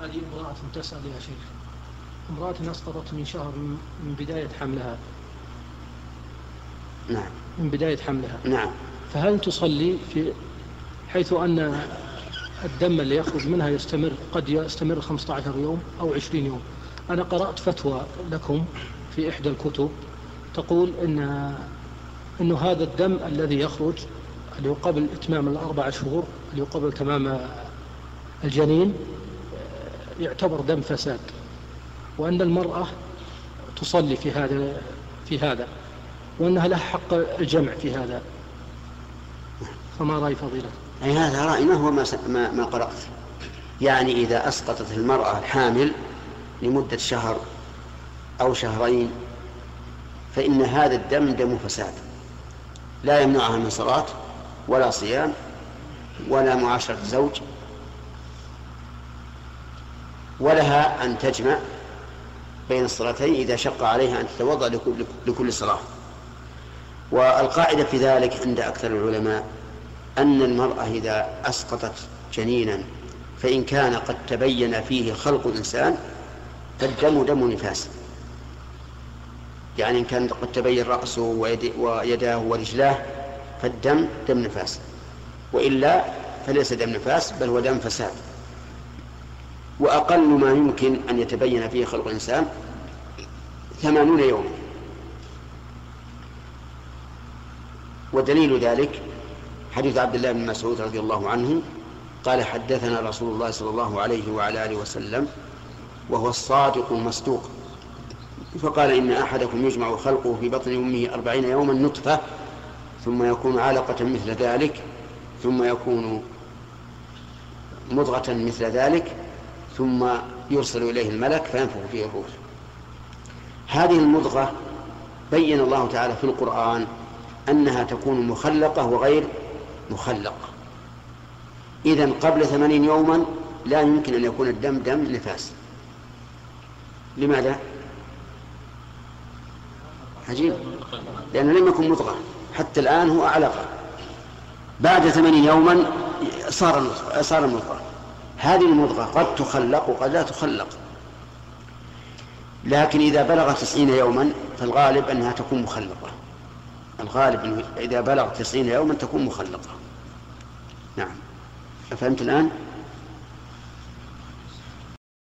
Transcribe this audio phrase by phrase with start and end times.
[0.00, 1.42] هذه امرأة تسأل يا شيخ.
[2.30, 3.52] امرأة أسقطت من شهر
[4.04, 4.96] من بداية حملها.
[7.08, 7.30] نعم.
[7.58, 8.38] من بداية حملها.
[8.44, 8.70] نعم.
[9.14, 10.32] فهل تصلي في
[11.08, 11.80] حيث أن
[12.64, 16.60] الدم اللي يخرج منها يستمر قد يستمر 15 يوم أو 20 يوم؟
[17.10, 18.64] أنا قرأت فتوى لكم
[19.16, 19.90] في إحدى الكتب
[20.54, 21.54] تقول إن
[22.40, 23.94] أنه هذا الدم الذي يخرج
[24.58, 27.40] اللي هو قبل إتمام الأربع شهور اللي هو قبل تمام
[28.44, 28.94] الجنين
[30.20, 31.20] يعتبر دم فساد
[32.18, 32.86] وأن المرأة
[33.80, 34.82] تصلي في هذا
[35.28, 35.68] في هذا
[36.38, 38.22] وأنها لها حق الجمع في هذا.
[39.98, 40.68] فما رأي فضيلة؟
[41.04, 42.94] أي هذا رأي ما هو ما, ما, ما قرأت؟
[43.80, 45.92] يعني إذا أسقطت المرأة الحامل
[46.62, 47.40] لمدة شهر
[48.40, 49.10] أو شهرين
[50.36, 51.92] فإن هذا الدم دم فساد.
[53.04, 54.06] لا يمنعها من صلاة
[54.68, 55.32] ولا صيام
[56.28, 57.40] ولا معاشرة زوج
[60.40, 61.58] ولها أن تجمع
[62.68, 64.68] بين الصلاتين إذا شق عليها أن تتوضأ
[65.26, 65.78] لكل, صلاة.
[67.12, 69.44] والقاعدة في ذلك عند أكثر العلماء
[70.18, 71.92] أن المرأة إذا أسقطت
[72.34, 72.82] جنينا
[73.42, 75.96] فإن كان قد تبين فيه خلق الإنسان
[76.80, 77.88] فالدم دم نفاس.
[79.78, 81.22] يعني إن كان قد تبين رأسه
[81.78, 82.98] ويداه ورجلاه
[83.62, 84.78] فالدم دم نفاس.
[85.52, 86.04] وإلا
[86.46, 88.12] فليس دم نفاس بل هو دم فساد.
[89.80, 92.48] وأقل ما يمكن أن يتبين فيه خلق الإنسان
[93.82, 94.50] ثمانون يوما.
[98.12, 99.02] ودليل ذلك
[99.72, 101.62] حديث عبد الله بن مسعود رضي الله عنه
[102.24, 105.26] قال حدثنا رسول الله صلى الله عليه وعلى آله وسلم
[106.10, 107.50] وهو الصادق المصدوق.
[108.62, 112.20] فقال إن أحدكم يجمع خلقه في بطن أمه أربعين يوما نطفة
[113.04, 114.82] ثم يكون علقة مثل ذلك
[115.42, 116.22] ثم يكون
[117.90, 119.16] مضغة مثل ذلك
[119.80, 120.06] ثم
[120.50, 122.26] يرسل إليه الملك فينفخ فيه الروح.
[123.68, 124.52] هذه المضغة
[125.30, 126.86] بين الله تعالى في القرآن
[127.48, 129.24] أنها تكون مخلقة وغير
[129.90, 130.34] مخلق
[131.86, 133.24] إذا قبل ثمانين يوما
[133.66, 135.52] لا يمكن أن يكون الدم دم نفاس.
[137.16, 137.58] لماذا؟
[140.28, 140.54] عجيب.
[141.34, 142.16] لأنه لم يكن مضغة.
[142.54, 143.64] حتى الآن هو علقة
[144.80, 145.90] بعد ثمانين يوما
[146.48, 146.90] صار
[147.20, 147.89] صار مضغة.
[148.40, 150.68] هذه المضغة قد تخلق وقد لا تخلق.
[152.64, 156.10] لكن إذا بلغ تسعين يوما فالغالب أنها تكون مخلقة.
[157.00, 159.70] الغالب إذا بلغ تسعين يوما تكون مخلقة.
[160.96, 161.16] نعم.
[162.00, 162.50] فهمت الآن؟